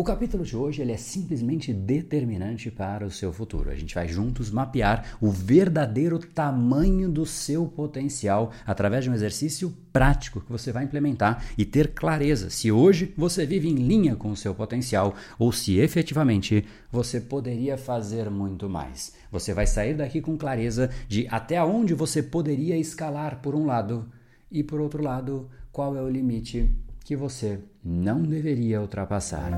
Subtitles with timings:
[0.00, 3.68] O capítulo de hoje ele é simplesmente determinante para o seu futuro.
[3.68, 9.76] A gente vai juntos mapear o verdadeiro tamanho do seu potencial através de um exercício
[9.92, 14.30] prático que você vai implementar e ter clareza se hoje você vive em linha com
[14.30, 19.12] o seu potencial ou se efetivamente você poderia fazer muito mais.
[19.30, 24.10] Você vai sair daqui com clareza de até onde você poderia escalar por um lado
[24.50, 26.74] e por outro lado, qual é o limite
[27.04, 29.50] que você não deveria ultrapassar.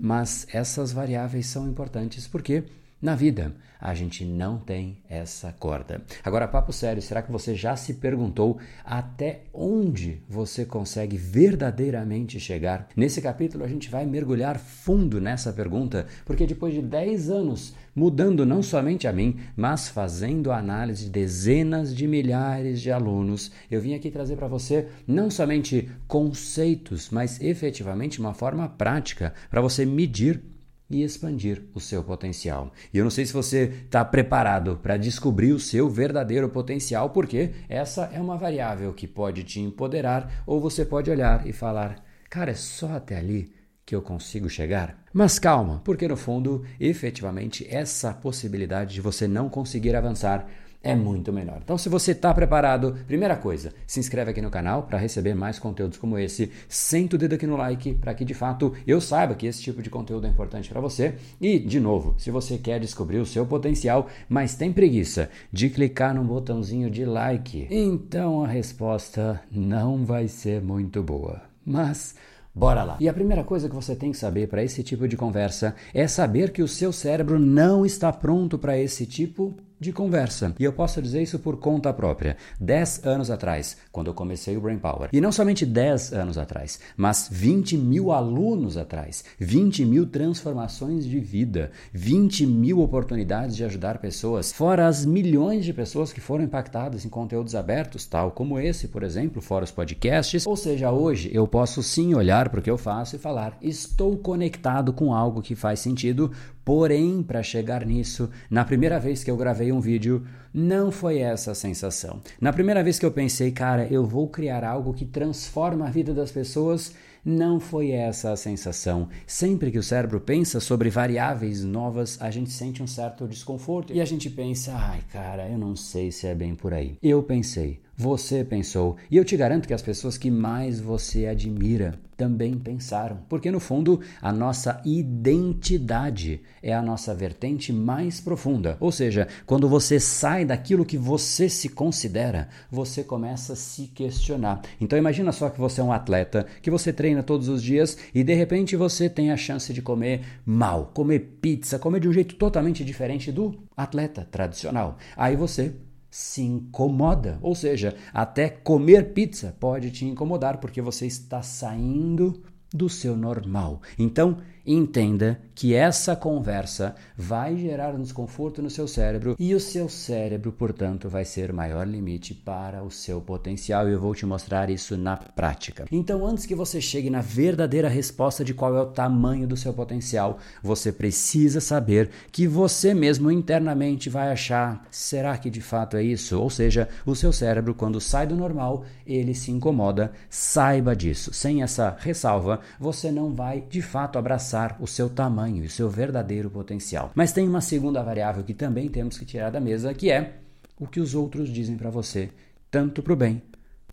[0.00, 2.64] Mas essas variáveis são importantes porque
[3.00, 6.02] na vida, a gente não tem essa corda.
[6.24, 12.88] Agora, papo sério, será que você já se perguntou até onde você consegue verdadeiramente chegar?
[12.96, 18.44] Nesse capítulo, a gente vai mergulhar fundo nessa pergunta, porque depois de 10 anos mudando
[18.44, 23.94] não somente a mim, mas fazendo análise de dezenas de milhares de alunos, eu vim
[23.94, 30.42] aqui trazer para você não somente conceitos, mas efetivamente uma forma prática para você medir
[30.90, 32.72] e expandir o seu potencial.
[32.92, 37.50] E eu não sei se você está preparado para descobrir o seu verdadeiro potencial, porque
[37.68, 42.52] essa é uma variável que pode te empoderar ou você pode olhar e falar: cara,
[42.52, 43.52] é só até ali
[43.84, 45.02] que eu consigo chegar?
[45.12, 50.46] Mas calma, porque no fundo, efetivamente, essa possibilidade de você não conseguir avançar
[50.82, 51.60] é muito melhor.
[51.62, 55.58] Então, se você está preparado, primeira coisa, se inscreve aqui no canal para receber mais
[55.58, 56.50] conteúdos como esse.
[56.68, 59.82] Senta o dedo aqui no like para que de fato eu saiba que esse tipo
[59.82, 61.14] de conteúdo é importante para você.
[61.40, 66.14] E, de novo, se você quer descobrir o seu potencial, mas tem preguiça de clicar
[66.14, 71.42] no botãozinho de like, então a resposta não vai ser muito boa.
[71.64, 72.14] Mas
[72.54, 72.96] Bora lá!
[72.98, 76.08] E a primeira coisa que você tem que saber para esse tipo de conversa é
[76.08, 80.54] saber que o seu cérebro não está pronto para esse tipo de conversa.
[80.58, 82.36] E eu posso dizer isso por conta própria.
[82.60, 85.08] 10 anos atrás, quando eu comecei o Brain Power.
[85.12, 91.20] E não somente 10 anos atrás, mas 20 mil alunos atrás, 20 mil transformações de
[91.20, 97.04] vida, 20 mil oportunidades de ajudar pessoas, fora as milhões de pessoas que foram impactadas
[97.04, 100.46] em conteúdos abertos, tal como esse, por exemplo, fora os podcasts.
[100.46, 104.16] Ou seja, hoje eu posso sim olhar para o que eu faço e falar: estou
[104.16, 106.32] conectado com algo que faz sentido
[106.68, 111.52] Porém, para chegar nisso, na primeira vez que eu gravei um vídeo, não foi essa
[111.52, 112.20] a sensação.
[112.38, 116.12] Na primeira vez que eu pensei, cara, eu vou criar algo que transforma a vida
[116.12, 116.92] das pessoas,
[117.24, 119.08] não foi essa a sensação.
[119.26, 123.98] Sempre que o cérebro pensa sobre variáveis novas, a gente sente um certo desconforto e
[123.98, 126.98] a gente pensa, ai, cara, eu não sei se é bem por aí.
[127.02, 131.98] Eu pensei, você pensou, e eu te garanto que as pessoas que mais você admira
[132.18, 138.76] também pensaram, porque no fundo a nossa identidade é a nossa vertente mais profunda.
[138.80, 144.62] Ou seja, quando você sai daquilo que você se considera, você começa a se questionar.
[144.80, 148.24] Então imagina só que você é um atleta, que você treina todos os dias e
[148.24, 152.34] de repente você tem a chance de comer mal, comer pizza, comer de um jeito
[152.34, 154.98] totalmente diferente do atleta tradicional.
[155.16, 155.72] Aí você
[156.10, 157.38] se incomoda.
[157.42, 162.42] Ou seja, até comer pizza pode te incomodar porque você está saindo
[162.72, 163.80] do seu normal.
[163.98, 164.38] Então,
[164.74, 170.52] entenda que essa conversa vai gerar um desconforto no seu cérebro e o seu cérebro,
[170.52, 174.96] portanto, vai ser maior limite para o seu potencial e eu vou te mostrar isso
[174.96, 175.86] na prática.
[175.90, 179.72] Então, antes que você chegue na verdadeira resposta de qual é o tamanho do seu
[179.72, 186.02] potencial, você precisa saber que você mesmo internamente vai achar: será que de fato é
[186.02, 186.38] isso?
[186.38, 190.12] Ou seja, o seu cérebro, quando sai do normal, ele se incomoda.
[190.28, 191.32] Saiba disso.
[191.32, 195.70] Sem essa ressalva, você não vai de fato abraçar o seu tamanho tamanho e o
[195.70, 197.12] seu verdadeiro potencial.
[197.14, 200.38] Mas tem uma segunda variável que também temos que tirar da mesa, que é
[200.78, 202.30] o que os outros dizem para você,
[202.70, 203.42] tanto para o bem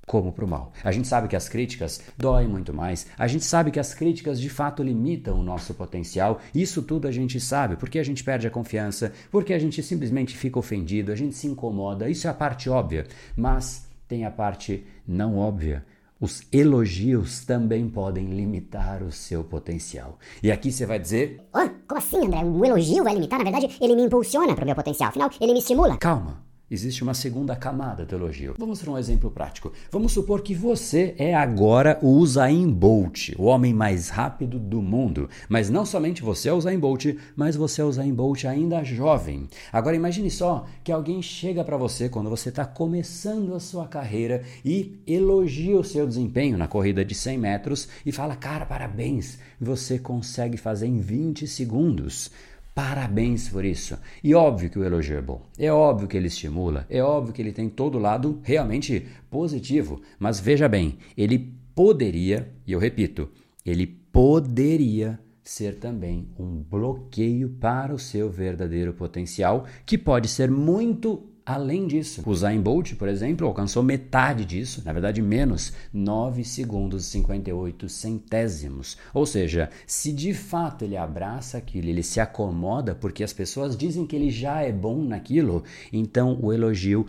[0.06, 0.72] como para o mal.
[0.84, 4.40] A gente sabe que as críticas doem muito mais, a gente sabe que as críticas
[4.40, 8.46] de fato limitam o nosso potencial, isso tudo a gente sabe, porque a gente perde
[8.46, 12.36] a confiança, porque a gente simplesmente fica ofendido, a gente se incomoda, isso é a
[12.36, 15.84] parte óbvia, mas tem a parte não óbvia,
[16.20, 20.18] os elogios também podem limitar o seu potencial.
[20.42, 22.40] E aqui você vai dizer: oh, como assim, André?
[22.40, 23.40] Um elogio vai limitar?
[23.40, 25.10] Na verdade, ele me impulsiona para o meu potencial.
[25.10, 25.98] Afinal, ele me estimula.
[25.98, 28.56] Calma existe uma segunda camada do elogio.
[28.58, 29.72] Vamos para um exemplo prático.
[29.92, 35.30] Vamos supor que você é agora o Usain Bolt, o homem mais rápido do mundo.
[35.48, 38.84] Mas não somente você é o Usain Bolt, mas você é o Usain Bolt ainda
[38.84, 39.48] jovem.
[39.72, 44.44] Agora imagine só que alguém chega para você quando você está começando a sua carreira
[44.64, 50.00] e elogia o seu desempenho na corrida de 100 metros e fala, cara, parabéns, você
[50.00, 52.32] consegue fazer em 20 segundos.
[52.76, 53.98] Parabéns por isso.
[54.22, 55.42] E óbvio que o elogio é bom.
[55.58, 56.86] É óbvio que ele estimula.
[56.90, 60.02] É óbvio que ele tem todo lado realmente positivo.
[60.20, 63.30] Mas veja bem, ele poderia, e eu repito,
[63.66, 71.24] ele poderia ser também um bloqueio para o seu verdadeiro potencial, que pode ser muito
[71.46, 77.06] Além disso, o Zayn Bolt, por exemplo, alcançou metade disso, na verdade menos, 9 segundos
[77.06, 78.98] e 58 centésimos.
[79.14, 84.08] Ou seja, se de fato ele abraça aquilo, ele se acomoda porque as pessoas dizem
[84.08, 85.64] que ele já é bom naquilo,
[85.94, 87.06] então o elogio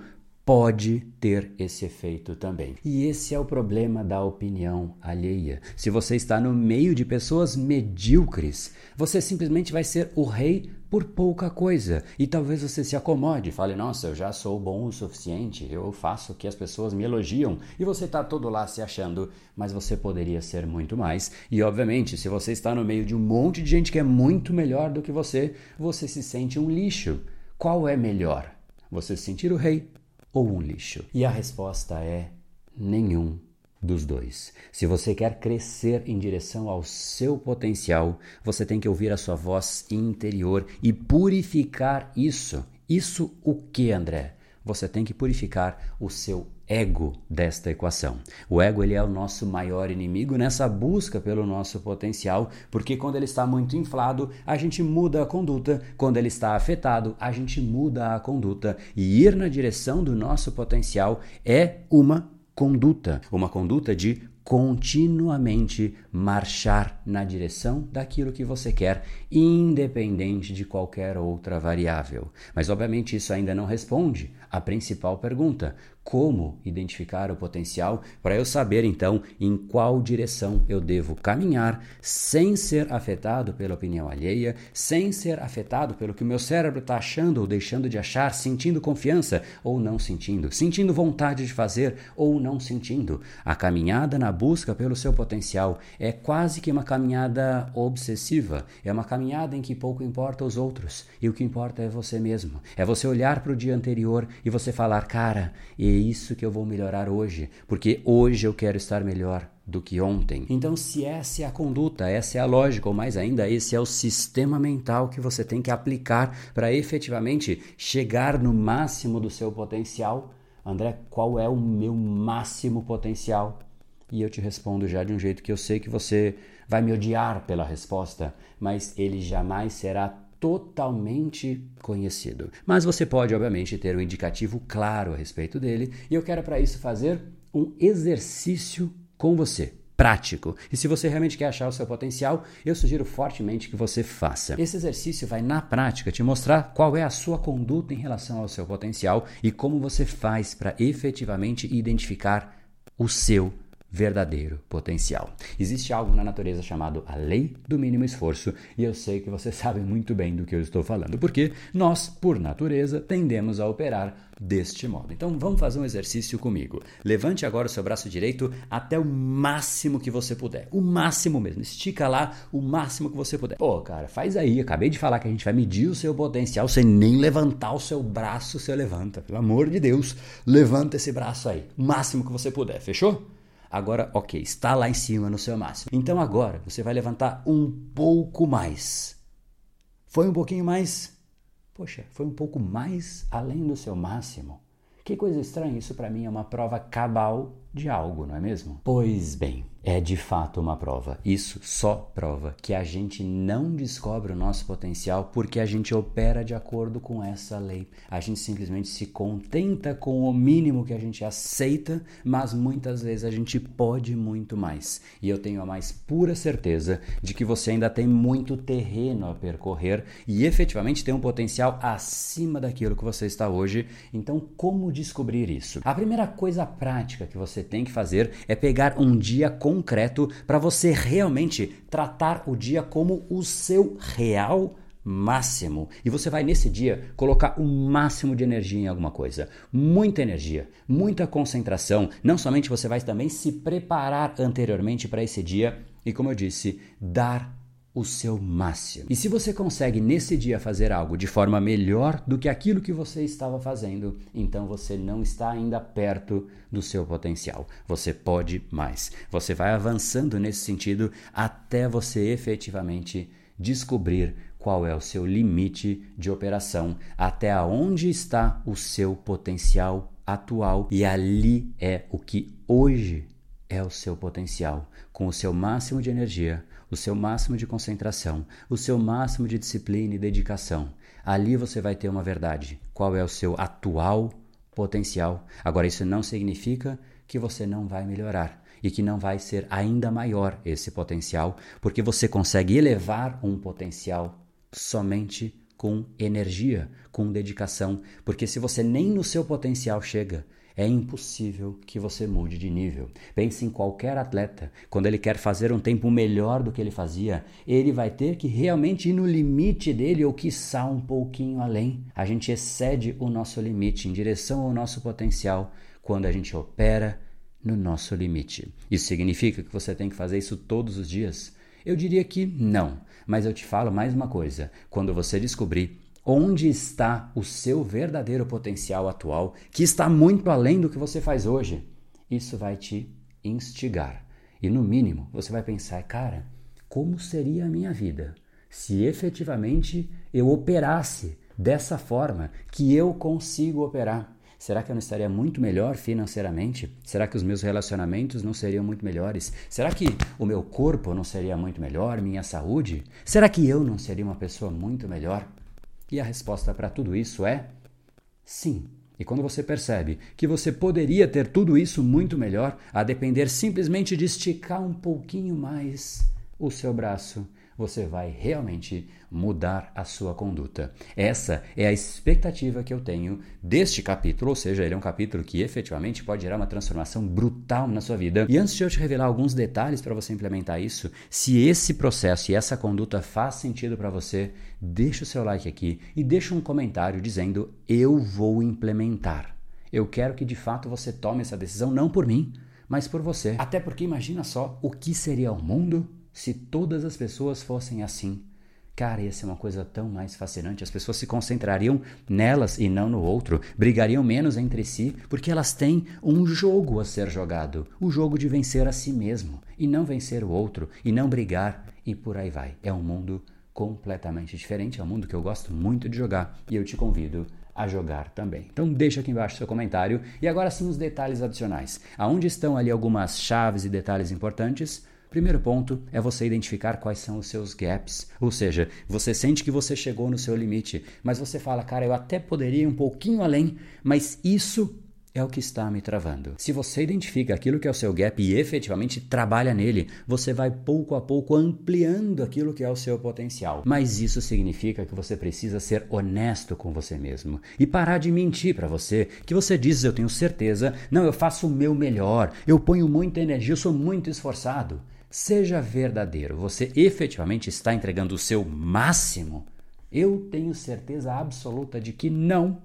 [0.46, 2.76] pode ter esse efeito também.
[2.84, 5.60] E esse é o problema da opinião alheia.
[5.74, 11.02] Se você está no meio de pessoas medíocres, você simplesmente vai ser o rei por
[11.02, 12.04] pouca coisa.
[12.16, 16.30] E talvez você se acomode, fale: "Nossa, eu já sou bom o suficiente, eu faço
[16.30, 17.58] o que as pessoas me elogiam".
[17.76, 21.32] E você está todo lá se achando, mas você poderia ser muito mais.
[21.50, 24.54] E obviamente, se você está no meio de um monte de gente que é muito
[24.54, 27.18] melhor do que você, você se sente um lixo.
[27.58, 28.54] Qual é melhor?
[28.92, 29.90] Você se sentir o rei
[30.36, 31.02] ou um lixo?
[31.14, 32.30] E a resposta é
[32.76, 33.38] nenhum
[33.80, 34.52] dos dois.
[34.70, 39.34] Se você quer crescer em direção ao seu potencial, você tem que ouvir a sua
[39.34, 42.62] voz interior e purificar isso.
[42.86, 44.34] Isso o que, André?
[44.62, 48.16] Você tem que purificar o seu ego desta equação.
[48.48, 53.16] O ego ele é o nosso maior inimigo nessa busca pelo nosso potencial, porque quando
[53.16, 57.60] ele está muito inflado, a gente muda a conduta, quando ele está afetado, a gente
[57.60, 63.94] muda a conduta e ir na direção do nosso potencial é uma conduta, uma conduta
[63.94, 72.30] de continuamente marchar na direção daquilo que você quer, independente de qualquer outra variável.
[72.54, 75.74] Mas, obviamente, isso ainda não responde à principal pergunta:
[76.06, 82.54] como identificar o potencial para eu saber então em qual direção eu devo caminhar sem
[82.54, 87.38] ser afetado pela opinião alheia, sem ser afetado pelo que o meu cérebro está achando
[87.38, 92.60] ou deixando de achar, sentindo confiança ou não sentindo, sentindo vontade de fazer ou não
[92.60, 93.20] sentindo.
[93.44, 99.02] A caminhada na busca pelo seu potencial é quase que uma caminhada obsessiva, é uma
[99.02, 102.60] caminhada em que pouco importa os outros e o que importa é você mesmo.
[102.76, 106.50] É você olhar para o dia anterior e você falar, cara, e isso que eu
[106.50, 110.46] vou melhorar hoje, porque hoje eu quero estar melhor do que ontem.
[110.48, 113.80] Então, se essa é a conduta, essa é a lógica, ou mais ainda, esse é
[113.80, 119.50] o sistema mental que você tem que aplicar para efetivamente chegar no máximo do seu
[119.50, 120.32] potencial.
[120.64, 123.58] André, qual é o meu máximo potencial?
[124.10, 126.36] E eu te respondo já de um jeito que eu sei que você
[126.68, 132.52] vai me odiar pela resposta, mas ele jamais será totalmente conhecido.
[132.64, 136.60] Mas você pode, obviamente, ter um indicativo claro a respeito dele, e eu quero para
[136.60, 137.20] isso fazer
[137.52, 139.74] um exercício com você.
[139.96, 140.54] Prático.
[140.70, 144.54] E se você realmente quer achar o seu potencial, eu sugiro fortemente que você faça.
[144.56, 148.46] Esse exercício vai, na prática, te mostrar qual é a sua conduta em relação ao
[148.46, 152.56] seu potencial e como você faz para efetivamente identificar
[152.96, 153.52] o seu
[153.90, 155.30] verdadeiro potencial.
[155.58, 159.50] Existe algo na natureza chamado a lei do mínimo esforço, e eu sei que você
[159.52, 164.26] sabe muito bem do que eu estou falando, porque nós, por natureza, tendemos a operar
[164.40, 165.12] deste modo.
[165.12, 166.82] Então vamos fazer um exercício comigo.
[167.04, 170.68] Levante agora o seu braço direito até o máximo que você puder.
[170.70, 171.62] O máximo mesmo.
[171.62, 173.56] Estica lá o máximo que você puder.
[173.56, 174.60] Pô, cara, faz aí.
[174.60, 177.80] Acabei de falar que a gente vai medir o seu potencial sem nem levantar o
[177.80, 179.22] seu braço, você levanta.
[179.22, 180.16] Pelo amor de Deus,
[180.46, 181.64] levanta esse braço aí.
[181.76, 182.80] O máximo que você puder.
[182.80, 183.35] Fechou?
[183.70, 185.90] Agora, ok, está lá em cima no seu máximo.
[185.92, 189.16] Então agora você vai levantar um pouco mais.
[190.06, 191.16] Foi um pouquinho mais?
[191.74, 194.60] Poxa, foi um pouco mais além do seu máximo.
[195.04, 198.80] Que coisa estranha, isso para mim é uma prova cabal de algo, não é mesmo?
[198.82, 201.16] Pois bem, é de fato uma prova.
[201.24, 206.44] Isso só prova que a gente não descobre o nosso potencial porque a gente opera
[206.44, 207.88] de acordo com essa lei.
[208.10, 213.24] A gente simplesmente se contenta com o mínimo que a gente aceita, mas muitas vezes
[213.24, 215.00] a gente pode muito mais.
[215.22, 219.34] E eu tenho a mais pura certeza de que você ainda tem muito terreno a
[219.36, 223.86] percorrer e efetivamente tem um potencial acima daquilo que você está hoje.
[224.12, 225.80] Então, como descobrir isso?
[225.84, 230.58] A primeira coisa prática que você tem que fazer é pegar um dia concreto para
[230.58, 235.88] você realmente tratar o dia como o seu real máximo.
[236.04, 239.48] E você vai nesse dia colocar o máximo de energia em alguma coisa.
[239.72, 242.10] Muita energia, muita concentração.
[242.24, 246.80] Não somente você vai também se preparar anteriormente para esse dia e, como eu disse,
[247.00, 247.56] dar
[247.96, 249.06] o seu máximo.
[249.08, 252.92] E se você consegue nesse dia fazer algo de forma melhor do que aquilo que
[252.92, 257.66] você estava fazendo, então você não está ainda perto do seu potencial.
[257.88, 259.12] Você pode mais.
[259.30, 266.30] Você vai avançando nesse sentido até você efetivamente descobrir qual é o seu limite de
[266.30, 273.26] operação, até onde está o seu potencial atual e ali é o que hoje
[273.70, 276.62] é o seu potencial, com o seu máximo de energia,
[276.96, 280.94] o seu máximo de concentração, o seu máximo de disciplina e dedicação.
[281.22, 282.80] Ali você vai ter uma verdade.
[282.94, 284.32] Qual é o seu atual
[284.74, 285.46] potencial?
[285.62, 290.10] Agora, isso não significa que você não vai melhorar e que não vai ser ainda
[290.10, 294.40] maior esse potencial, porque você consegue elevar um potencial
[294.72, 301.78] somente com energia, com dedicação, porque se você nem no seu potencial chega, é impossível
[301.86, 303.08] que você mude de nível.
[303.34, 307.44] Pense em qualquer atleta, quando ele quer fazer um tempo melhor do que ele fazia,
[307.66, 312.04] ele vai ter que realmente ir no limite dele ou quiçá um pouquinho além.
[312.14, 317.18] A gente excede o nosso limite em direção ao nosso potencial quando a gente opera
[317.64, 318.72] no nosso limite.
[318.90, 321.56] Isso significa que você tem que fazer isso todos os dias?
[321.84, 326.68] Eu diria que não, mas eu te falo mais uma coisa: quando você descobrir onde
[326.68, 331.88] está o seu verdadeiro potencial atual, que está muito além do que você faz hoje.
[332.28, 333.08] Isso vai te
[333.44, 334.26] instigar.
[334.60, 336.44] E no mínimo, você vai pensar, cara,
[336.88, 338.34] como seria a minha vida
[338.68, 344.36] se efetivamente eu operasse dessa forma que eu consigo operar?
[344.58, 346.92] Será que eu não estaria muito melhor financeiramente?
[347.04, 349.52] Será que os meus relacionamentos não seriam muito melhores?
[349.70, 350.06] Será que
[350.38, 352.20] o meu corpo não seria muito melhor?
[352.20, 353.04] Minha saúde?
[353.24, 355.46] Será que eu não seria uma pessoa muito melhor?
[356.10, 357.66] E a resposta para tudo isso é
[358.44, 358.88] sim.
[359.18, 364.16] E quando você percebe que você poderia ter tudo isso muito melhor, a depender simplesmente
[364.16, 370.92] de esticar um pouquinho mais o seu braço, você vai realmente mudar a sua conduta.
[371.16, 375.44] Essa é a expectativa que eu tenho deste capítulo, ou seja, ele é um capítulo
[375.44, 378.46] que efetivamente pode gerar uma transformação brutal na sua vida.
[378.48, 382.50] E antes de eu te revelar alguns detalhes para você implementar isso, se esse processo
[382.50, 386.60] e essa conduta faz sentido para você, deixa o seu like aqui e deixa um
[386.60, 389.54] comentário dizendo eu vou implementar.
[389.92, 392.52] Eu quero que de fato você tome essa decisão não por mim,
[392.88, 393.56] mas por você.
[393.58, 398.42] Até porque imagina só o que seria o mundo se todas as pessoas fossem assim.
[398.94, 400.84] Cara, ia ser uma coisa tão mais fascinante.
[400.84, 405.72] As pessoas se concentrariam nelas e não no outro, brigariam menos entre si, porque elas
[405.72, 410.04] têm um jogo a ser jogado o jogo de vencer a si mesmo, e não
[410.04, 412.74] vencer o outro, e não brigar, e por aí vai.
[412.82, 416.76] É um mundo completamente diferente, é um mundo que eu gosto muito de jogar, e
[416.76, 418.66] eu te convido a jogar também.
[418.70, 420.20] Então deixa aqui embaixo seu comentário.
[420.40, 421.98] E agora sim os detalhes adicionais.
[422.18, 425.06] Aonde estão ali algumas chaves e detalhes importantes?
[425.30, 429.70] Primeiro ponto é você identificar quais são os seus gaps, ou seja, você sente que
[429.70, 433.42] você chegou no seu limite, mas você fala, cara, eu até poderia ir um pouquinho
[433.42, 434.94] além, mas isso
[435.38, 436.54] é o que está me travando.
[436.56, 440.70] Se você identifica aquilo que é o seu gap e efetivamente trabalha nele, você vai
[440.70, 443.82] pouco a pouco ampliando aquilo que é o seu potencial.
[443.84, 448.74] Mas isso significa que você precisa ser honesto com você mesmo e parar de mentir
[448.74, 452.80] para você que você diz, eu tenho certeza, não, eu faço o meu melhor, eu
[452.80, 455.00] ponho muita energia, eu sou muito esforçado.
[455.38, 459.66] Seja verdadeiro, você efetivamente está entregando o seu máximo?
[460.10, 462.78] Eu tenho certeza absoluta de que não.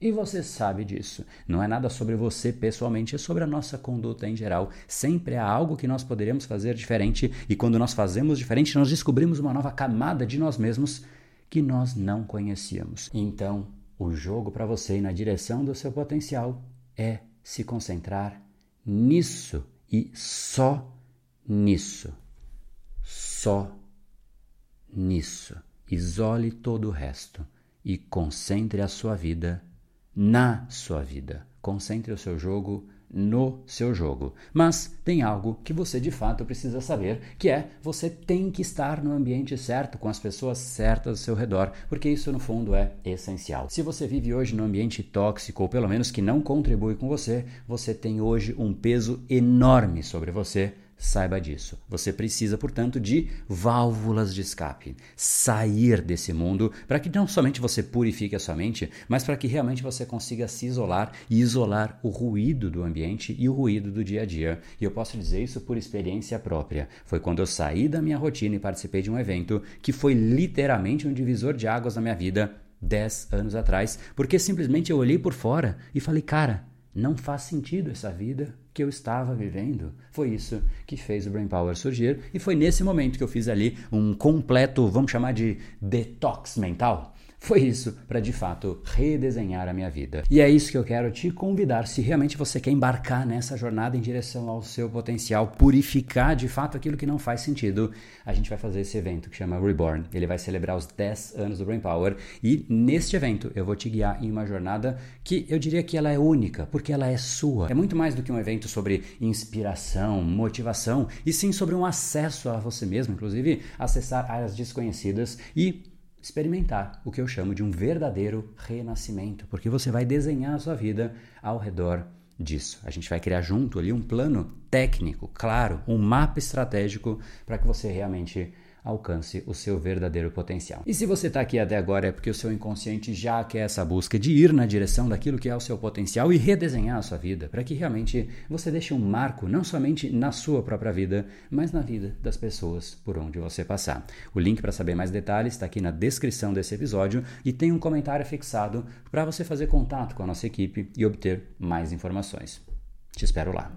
[0.00, 1.22] E você sabe disso.
[1.46, 4.70] Não é nada sobre você pessoalmente, é sobre a nossa conduta em geral.
[4.88, 9.38] Sempre há algo que nós poderíamos fazer diferente, e quando nós fazemos diferente, nós descobrimos
[9.38, 11.04] uma nova camada de nós mesmos
[11.50, 13.10] que nós não conhecíamos.
[13.12, 13.66] Então,
[13.98, 16.64] o jogo para você e na direção do seu potencial
[16.96, 18.40] é se concentrar
[18.86, 19.62] nisso
[19.92, 20.90] e só
[21.48, 22.12] nisso.
[23.02, 23.74] Só
[24.92, 25.56] nisso.
[25.90, 27.44] Isole todo o resto
[27.82, 29.64] e concentre a sua vida
[30.14, 31.46] na sua vida.
[31.62, 34.34] Concentre o seu jogo no seu jogo.
[34.52, 39.02] Mas tem algo que você de fato precisa saber, que é você tem que estar
[39.02, 42.92] no ambiente certo, com as pessoas certas ao seu redor, porque isso no fundo é
[43.04, 43.70] essencial.
[43.70, 47.46] Se você vive hoje num ambiente tóxico, ou pelo menos que não contribui com você,
[47.66, 51.78] você tem hoje um peso enorme sobre você Saiba disso.
[51.88, 54.96] Você precisa, portanto, de válvulas de escape.
[55.14, 59.46] Sair desse mundo para que não somente você purifique a sua mente, mas para que
[59.46, 64.02] realmente você consiga se isolar e isolar o ruído do ambiente e o ruído do
[64.02, 64.60] dia a dia.
[64.80, 66.88] E eu posso dizer isso por experiência própria.
[67.04, 71.06] Foi quando eu saí da minha rotina e participei de um evento que foi literalmente
[71.06, 75.32] um divisor de águas na minha vida 10 anos atrás, porque simplesmente eu olhei por
[75.32, 76.64] fora e falei, cara,
[76.94, 79.92] não faz sentido essa vida que eu estava vivendo.
[80.12, 83.48] Foi isso que fez o Brain Power surgir e foi nesse momento que eu fiz
[83.48, 87.12] ali um completo, vamos chamar de detox mental.
[87.38, 90.22] Foi isso para de fato redesenhar a minha vida.
[90.30, 93.96] E é isso que eu quero te convidar, se realmente você quer embarcar nessa jornada
[93.96, 97.92] em direção ao seu potencial, purificar de fato aquilo que não faz sentido,
[98.26, 100.04] a gente vai fazer esse evento que chama Reborn.
[100.12, 103.88] Ele vai celebrar os 10 anos do Brain Power e neste evento eu vou te
[103.88, 107.68] guiar em uma jornada que eu diria que ela é única, porque ela é sua.
[107.70, 112.48] É muito mais do que um evento sobre inspiração, motivação, e sim sobre um acesso
[112.48, 117.70] a você mesmo, inclusive acessar áreas desconhecidas e experimentar o que eu chamo de um
[117.70, 122.06] verdadeiro renascimento, porque você vai desenhar a sua vida ao redor
[122.38, 122.80] disso.
[122.84, 127.66] A gente vai criar junto ali um plano técnico, claro, um mapa estratégico para que
[127.66, 128.52] você realmente
[128.84, 130.82] alcance o seu verdadeiro potencial.
[130.86, 133.84] E se você está aqui até agora é porque o seu inconsciente já quer essa
[133.84, 137.18] busca de ir na direção daquilo que é o seu potencial e redesenhar a sua
[137.18, 141.72] vida, para que realmente você deixe um marco não somente na sua própria vida, mas
[141.72, 144.06] na vida das pessoas por onde você passar.
[144.34, 147.78] O link para saber mais detalhes está aqui na descrição desse episódio e tem um
[147.78, 152.60] comentário fixado para você fazer contato com a nossa equipe e obter mais informações.
[153.12, 153.72] Te espero lá.